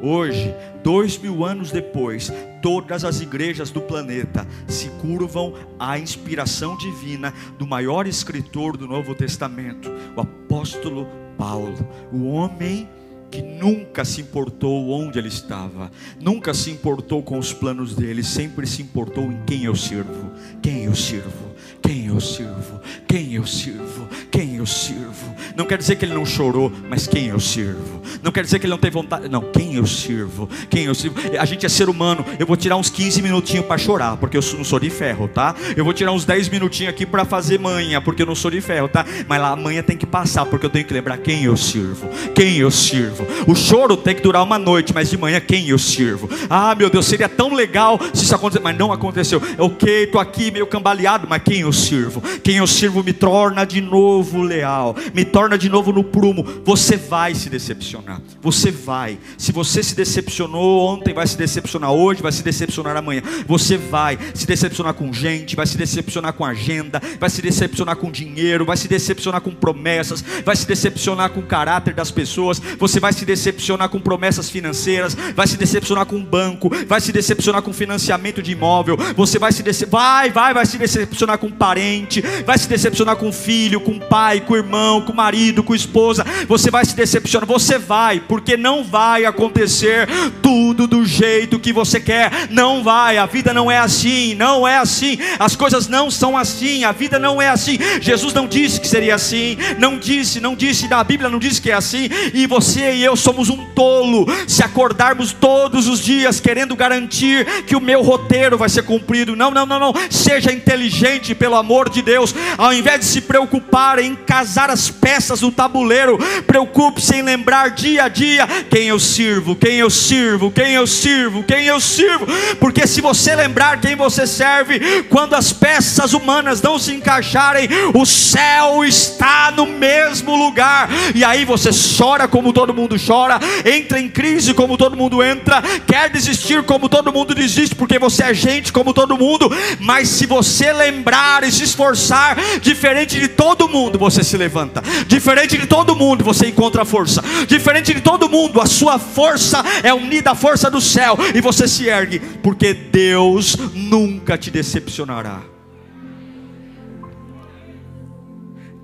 [0.02, 7.34] Hoje, dois mil anos depois, todas as igrejas do planeta se curvam à inspiração divina
[7.58, 11.78] do maior escritor do Novo Testamento, o apóstolo Paulo,
[12.12, 12.89] o homem
[13.29, 18.65] que nunca se importou onde ele estava, nunca se importou com os planos dele, sempre
[18.65, 21.49] se importou em quem eu sirvo, quem eu sirvo,
[21.81, 25.36] quem eu sirvo, quem eu sirvo, quem eu sirvo.
[25.56, 28.02] Não quer dizer que ele não chorou, mas quem eu sirvo.
[28.22, 31.15] Não quer dizer que ele não teve vontade, não, quem eu sirvo, quem eu sirvo.
[31.39, 34.41] A gente é ser humano, eu vou tirar uns 15 minutinhos para chorar, porque eu
[34.58, 35.56] não sou de ferro, tá?
[35.76, 38.62] Eu vou tirar uns 10 minutinhos aqui para fazer manha, porque eu não sou de
[38.62, 39.06] ferro, tá?
[39.28, 42.10] Mas lá a manha tem que passar, porque eu tenho que lembrar quem eu sirvo,
[42.36, 43.26] quem eu sirvo.
[43.48, 46.30] O choro tem que durar uma noite, mas de manhã quem eu sirvo?
[46.50, 49.41] Ah, meu Deus, seria tão legal se isso acontecesse, mas não aconteceu.
[49.58, 52.22] Ok, estou aqui meio cambaleado, mas quem eu sirvo?
[52.43, 56.43] Quem eu sirvo me torna de novo leal, me torna de novo no prumo.
[56.65, 59.17] Você vai se decepcionar, você vai.
[59.38, 63.21] Se você se decepcionou ontem, vai se decepcionar hoje, vai se decepcionar amanhã.
[63.47, 68.12] Você vai se decepcionar com gente, vai se decepcionar com agenda, vai se decepcionar com
[68.12, 72.99] dinheiro, vai se decepcionar com promessas, vai se decepcionar com o caráter das pessoas, você
[72.99, 77.62] vai se decepcionar com promessas financeiras, vai se decepcionar com um banco, vai se decepcionar
[77.62, 81.51] com financiamento de imóvel, você vai se decepcionar, vai, vai, vai se decepcionar com um
[81.51, 83.99] parente, vai se decepcionar com um filho, com um
[84.39, 88.19] com um irmão, com o marido, com a esposa, você vai se decepcionar, você vai,
[88.19, 90.07] porque não vai acontecer
[90.41, 94.77] tudo do jeito que você quer, não vai, a vida não é assim, não é
[94.77, 97.77] assim, as coisas não são assim, a vida não é assim.
[98.01, 101.71] Jesus não disse que seria assim, não disse, não disse, na Bíblia não disse que
[101.71, 106.75] é assim, e você e eu somos um tolo se acordarmos todos os dias querendo
[106.75, 109.35] garantir que o meu roteiro vai ser cumprido.
[109.35, 109.93] Não, não, não, não.
[110.09, 115.41] Seja inteligente, pelo amor de Deus, ao invés de se preocupar em casar as peças
[115.41, 116.15] no tabuleiro.
[116.45, 121.43] Preocupe-se em lembrar dia a dia quem eu sirvo, quem eu sirvo, quem eu sirvo,
[121.43, 122.27] quem eu sirvo.
[122.59, 128.05] Porque se você lembrar quem você serve, quando as peças humanas não se encaixarem, o
[128.05, 130.88] céu está no mesmo lugar.
[131.15, 135.59] E aí você chora como todo mundo chora, entra em crise como todo mundo entra,
[135.88, 139.51] quer desistir como todo mundo desiste, porque você é gente como todo mundo.
[139.80, 144.82] Mas se você lembrar e se esforçar, diferente de todo mundo, você se levanta.
[145.07, 147.24] Diferente de todo mundo, você encontra força.
[147.47, 151.67] Diferente de todo mundo, a sua força é unida à força do céu e você
[151.67, 155.41] se ergue, porque Deus nunca te decepcionará.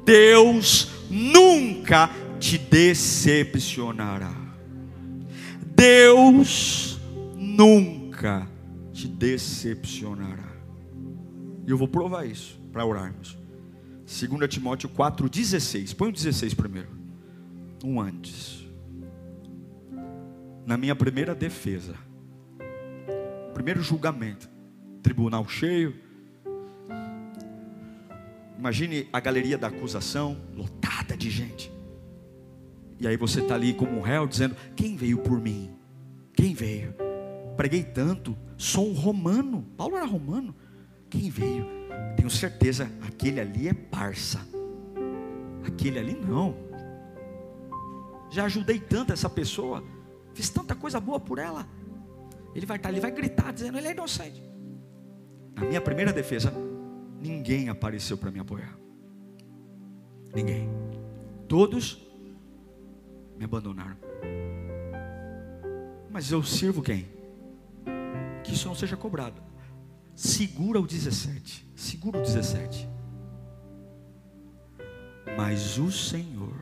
[0.06, 2.10] Deus nunca
[2.40, 4.34] te decepcionará.
[5.76, 7.00] Deus
[7.36, 8.48] nunca
[8.94, 10.54] te decepcionará.
[11.68, 13.38] E eu vou provar isso para orarmos.
[14.06, 15.96] 2 Timóteo 4,16.
[15.96, 16.90] Põe o 16 primeiro.
[17.84, 18.64] Um antes.
[20.66, 21.96] Na minha primeira defesa.
[23.54, 24.48] Primeiro julgamento.
[25.02, 25.96] Tribunal cheio.
[28.58, 31.72] Imagine a galeria da acusação, lotada de gente.
[33.00, 35.72] E aí você está ali como um réu dizendo: Quem veio por mim?
[36.34, 36.94] Quem veio?
[37.58, 39.66] Preguei tanto, sou um romano.
[39.78, 40.56] Paulo era romano.
[41.10, 41.75] Quem veio?
[42.16, 44.40] Tenho certeza, aquele ali é parça.
[45.66, 46.56] Aquele ali não.
[48.30, 49.84] Já ajudei tanto essa pessoa,
[50.34, 51.68] fiz tanta coisa boa por ela.
[52.54, 54.44] Ele vai estar ali, vai gritar, dizendo: Ele é inocente.
[55.56, 56.54] Na minha primeira defesa,
[57.22, 58.78] ninguém apareceu para me apoiar.
[60.34, 60.70] Ninguém.
[61.48, 62.06] Todos
[63.38, 63.98] me abandonaram.
[66.10, 67.08] Mas eu sirvo quem?
[68.44, 69.42] Que isso não seja cobrado.
[70.16, 71.68] Segura o 17.
[71.76, 72.88] Segura o 17.
[75.38, 76.56] Mas o Senhor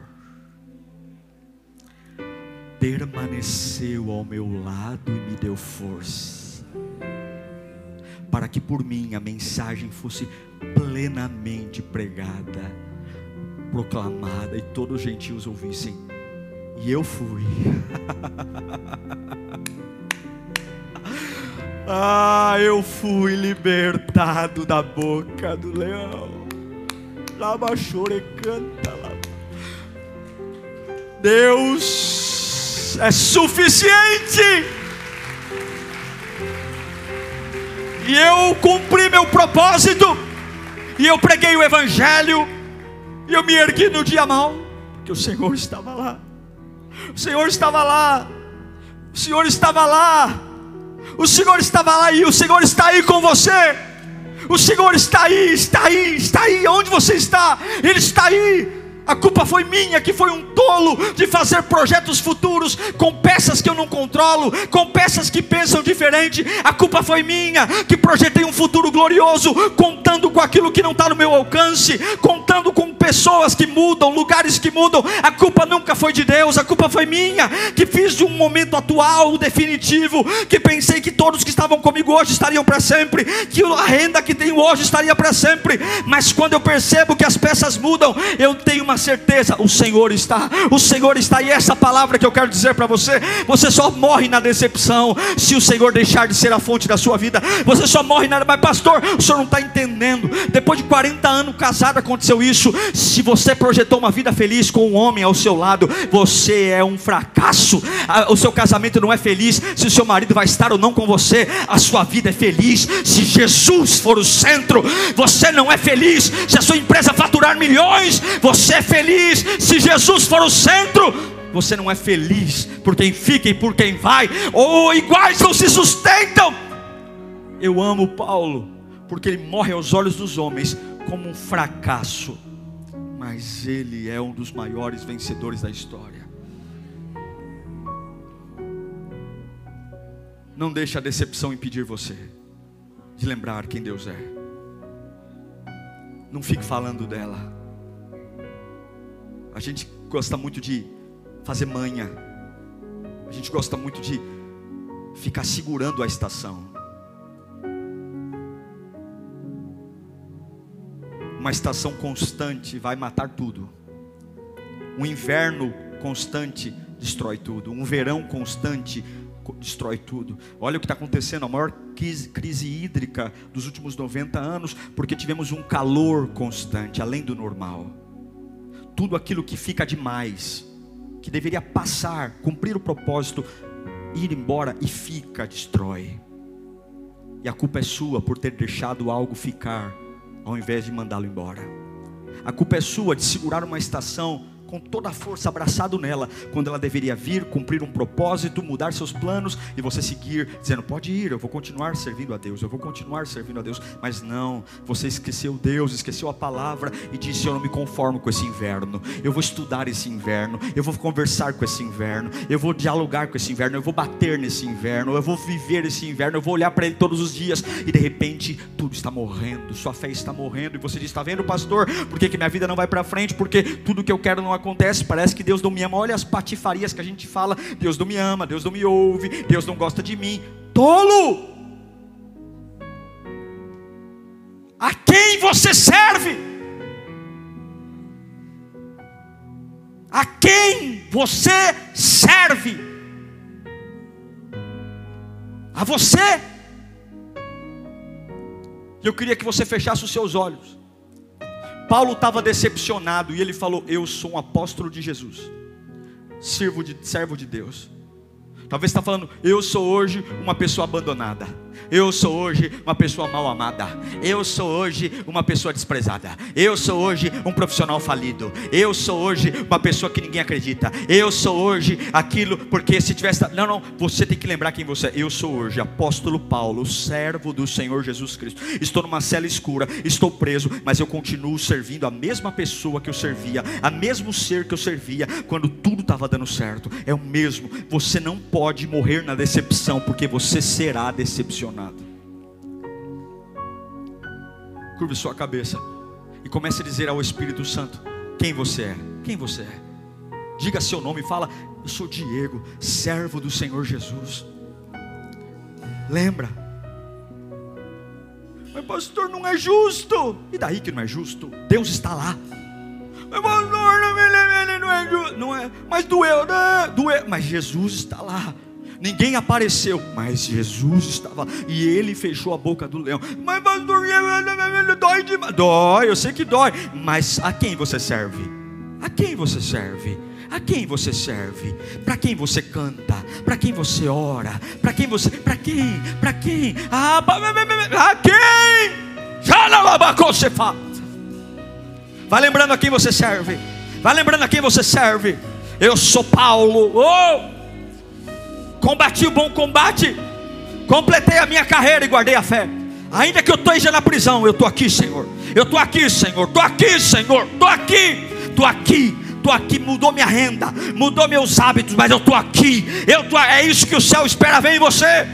[2.79, 6.65] permaneceu ao meu lado e me deu força,
[8.31, 10.27] para que por mim a mensagem fosse
[10.73, 12.75] plenamente pregada,
[13.71, 15.95] proclamada e todos os gentios ouvissem.
[16.81, 17.43] E eu fui.
[21.87, 26.29] ah, eu fui libertado da boca do leão.
[27.37, 29.11] Lava chore canta lá.
[31.21, 34.65] Deus é suficiente.
[38.07, 40.17] E eu cumpri meu propósito.
[40.97, 42.47] E eu preguei o evangelho.
[43.27, 44.53] E eu me ergui no dia mal,
[44.95, 46.19] porque o Senhor estava lá.
[47.13, 48.27] O Senhor estava lá.
[49.13, 50.52] O Senhor estava lá.
[51.17, 53.75] O Senhor estava lá e o Senhor está aí com você.
[54.49, 56.67] O Senhor está aí, está aí, está aí.
[56.67, 57.57] Onde você está?
[57.83, 58.83] Ele está aí.
[59.05, 63.69] A culpa foi minha, que foi um tolo de fazer projetos futuros com peças que
[63.69, 66.45] eu não controlo, com peças que pensam diferente.
[66.63, 71.15] A culpa foi minha, que projetei futuro glorioso, contando com aquilo que não está no
[71.15, 75.03] meu alcance, contando com pessoas que mudam, lugares que mudam.
[75.21, 78.77] A culpa nunca foi de Deus, a culpa foi minha, que fiz de um momento
[78.77, 83.85] atual, definitivo, que pensei que todos que estavam comigo hoje estariam para sempre, que a
[83.85, 85.79] renda que tenho hoje estaria para sempre.
[86.05, 90.49] Mas quando eu percebo que as peças mudam, eu tenho uma certeza: o Senhor está,
[90.69, 94.27] o Senhor está, e essa palavra que eu quero dizer para você: você só morre
[94.27, 98.03] na decepção se o Senhor deixar de ser a fonte da sua vida, você só
[98.03, 98.42] morre na.
[98.45, 100.29] Mas, pastor, o senhor não está entendendo.
[100.49, 102.73] Depois de 40 anos casado, aconteceu isso.
[102.93, 106.97] Se você projetou uma vida feliz com um homem ao seu lado, você é um
[106.97, 107.81] fracasso.
[108.29, 111.05] O seu casamento não é feliz se o seu marido vai estar ou não com
[111.05, 111.47] você.
[111.67, 114.83] A sua vida é feliz se Jesus for o centro.
[115.15, 118.21] Você não é feliz se a sua empresa faturar milhões.
[118.41, 121.33] Você é feliz se Jesus for o centro.
[121.53, 125.69] Você não é feliz por quem fica e por quem vai, ou iguais não se
[125.69, 126.72] sustentam.
[127.63, 128.67] Eu amo Paulo,
[129.07, 130.75] porque ele morre aos olhos dos homens
[131.09, 132.37] como um fracasso,
[133.17, 136.27] mas ele é um dos maiores vencedores da história.
[140.57, 142.17] Não deixe a decepção impedir você
[143.15, 144.33] de lembrar quem Deus é.
[146.33, 147.39] Não fique falando dela.
[149.55, 150.85] A gente gosta muito de
[151.45, 152.11] fazer manha.
[153.25, 154.19] A gente gosta muito de
[155.15, 156.72] ficar segurando a estação.
[161.43, 163.67] Uma estação constante vai matar tudo.
[164.97, 167.69] Um inverno constante destrói tudo.
[167.69, 169.03] Um verão constante
[169.59, 170.37] destrói tudo.
[170.57, 175.17] Olha o que está acontecendo, a maior crise, crise, hídrica dos últimos 90 anos, porque
[175.17, 177.91] tivemos um calor constante, além do normal
[178.95, 180.65] tudo aquilo que fica demais,
[181.21, 183.43] que deveria passar, cumprir o propósito,
[184.15, 186.21] ir embora e fica, destrói.
[187.43, 189.93] E a culpa é sua por ter deixado algo ficar,
[190.43, 191.61] ao invés de mandá-lo embora.
[192.45, 196.67] A culpa é sua de segurar uma estação com toda a força abraçado nela, quando
[196.67, 201.31] ela deveria vir, cumprir um propósito, mudar seus planos e você seguir dizendo: pode ir,
[201.31, 203.79] eu vou continuar servindo a Deus, eu vou continuar servindo a Deus.
[204.01, 208.31] Mas não, você esqueceu Deus, esqueceu a palavra e disse: eu não me conformo com
[208.31, 212.73] esse inverno, eu vou estudar esse inverno, eu vou conversar com esse inverno, eu vou
[212.73, 216.41] dialogar com esse inverno, eu vou bater nesse inverno, eu vou viver esse inverno, eu
[216.41, 220.09] vou olhar para ele todos os dias e de repente tudo está morrendo, sua fé
[220.09, 222.87] está morrendo e você diz: está vendo, pastor, por que, que minha vida não vai
[222.87, 223.35] para frente?
[223.35, 225.97] Porque tudo que eu quero não acontece acontece, parece que Deus não me ama.
[225.97, 229.43] Olha as patifarias que a gente fala: Deus não me ama, Deus não me ouve,
[229.43, 230.41] Deus não gosta de mim.
[230.73, 231.51] Tolo!
[234.79, 236.37] A quem você serve?
[240.09, 242.77] A quem você serve?
[245.73, 246.41] A você?
[249.03, 250.82] Eu queria que você fechasse os seus olhos.
[251.87, 255.51] Paulo estava decepcionado e ele falou: Eu sou um apóstolo de Jesus,
[256.41, 257.89] servo de, servo de Deus.
[258.69, 261.62] Talvez está falando, eu sou hoje uma pessoa abandonada.
[261.93, 263.87] Eu sou hoje uma pessoa mal amada.
[264.23, 266.35] Eu sou hoje uma pessoa desprezada.
[266.55, 268.51] Eu sou hoje um profissional falido.
[268.71, 270.91] Eu sou hoje uma pessoa que ninguém acredita.
[271.07, 273.47] Eu sou hoje aquilo, porque se tivesse.
[273.53, 275.11] Não, não, você tem que lembrar quem você é.
[275.15, 278.59] Eu sou hoje apóstolo Paulo, servo do Senhor Jesus Cristo.
[278.81, 283.13] Estou numa cela escura, estou preso, mas eu continuo servindo a mesma pessoa que eu
[283.13, 286.89] servia, a mesmo ser que eu servia quando tudo estava dando certo.
[287.05, 287.69] É o mesmo.
[287.87, 291.82] Você não pode morrer na decepção, porque você será decepcionado.
[294.97, 295.77] Curve sua cabeça
[296.43, 297.99] e comece a dizer ao Espírito Santo:
[298.37, 298.95] Quem você é?
[299.23, 299.81] Quem você é?
[300.59, 301.49] Diga seu nome e fala:
[301.81, 304.45] Eu sou Diego, servo do Senhor Jesus.
[306.09, 306.49] Lembra?
[308.73, 310.37] Mas pastor, não é justo.
[310.51, 311.49] E daí que não é justo?
[311.67, 312.37] Deus está lá.
[313.29, 315.37] Mas pastor, não é justo.
[315.37, 316.87] Não é, mas doeu, né?
[316.95, 317.23] Doeu.
[317.27, 318.53] Mas Jesus está lá
[319.03, 323.19] ninguém apareceu, mas Jesus estava e ele fechou a boca do leão.
[323.43, 324.07] Mas pastor,
[324.97, 325.53] dói demais.
[325.53, 328.49] Dói, eu sei que dói, mas a quem você serve?
[329.01, 330.17] A quem você serve?
[330.49, 331.73] A quem você serve?
[332.05, 333.15] Para quem você canta?
[333.43, 334.61] Para quem você ora?
[334.81, 335.29] Para quem você?
[335.31, 336.01] Para quem?
[336.21, 336.75] Para quem?
[336.89, 338.33] Ah, a quem?
[342.29, 343.59] Vai lembrando a quem você serve.
[344.01, 345.37] Vai lembrando a quem você serve.
[345.77, 346.93] Eu sou Paulo.
[346.95, 347.52] Oh!
[348.83, 350.13] Combati o bom combate,
[350.87, 352.67] completei a minha carreira e guardei a fé.
[353.13, 355.25] Ainda que eu esteja na prisão, eu estou aqui, Senhor.
[355.55, 356.47] Eu estou aqui, Senhor.
[356.47, 357.45] Estou aqui, Senhor.
[357.45, 358.27] Estou aqui.
[358.49, 359.17] Estou aqui.
[359.37, 359.79] Estou aqui.
[359.79, 362.85] Mudou minha renda, mudou meus hábitos, mas eu estou aqui.
[363.07, 365.27] Eu tô, é isso que o céu espera ver em você.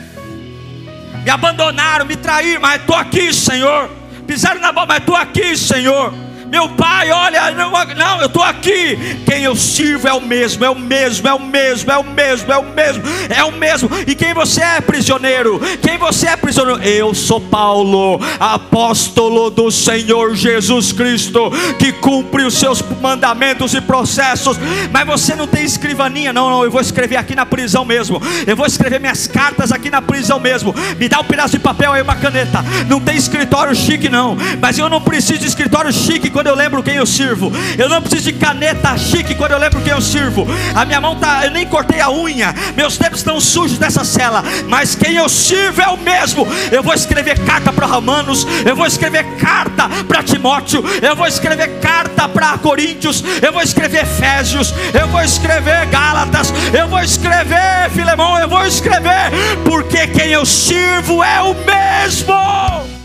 [1.23, 3.89] Me abandonaram, me traíram, mas estou aqui, Senhor.
[4.27, 6.13] Pisaram na bola, mas estou aqui, Senhor.
[6.49, 9.21] Meu pai, olha, não, não eu estou aqui.
[9.25, 12.51] Quem eu sirvo é o mesmo, é o mesmo, é o mesmo, é o mesmo,
[12.51, 13.89] é o mesmo, é o mesmo.
[14.07, 15.59] E quem você é, prisioneiro?
[15.81, 16.81] Quem você é, prisioneiro?
[16.81, 24.57] Eu sou Paulo, apóstolo do Senhor Jesus Cristo, que cumpre os seus mandamentos e processos.
[24.91, 26.63] Mas você não tem escrivaninha, não, não.
[26.63, 28.19] Eu vou escrever aqui na prisão mesmo.
[28.47, 30.73] Eu vou escrever minhas cartas aqui na prisão mesmo.
[30.97, 32.65] Me dá um pedaço de papel aí, uma caneta.
[32.87, 34.35] Não tem escritório chique, não.
[34.59, 37.51] Mas eu não preciso de escritório chique quando eu lembro quem eu sirvo.
[37.77, 40.47] Eu não preciso de caneta chique quando eu lembro quem eu sirvo.
[40.73, 42.55] A minha mão tá, eu nem cortei a unha.
[42.77, 46.47] Meus dedos estão sujos dessa cela, mas quem eu sirvo é o mesmo.
[46.71, 51.77] Eu vou escrever carta para Romanos, eu vou escrever carta para Timóteo, eu vou escrever
[51.81, 58.39] carta para Coríntios, eu vou escrever Efésios, eu vou escrever Gálatas, eu vou escrever Filemão,
[58.39, 59.29] eu vou escrever
[59.65, 62.98] porque quem eu sirvo é o mesmo.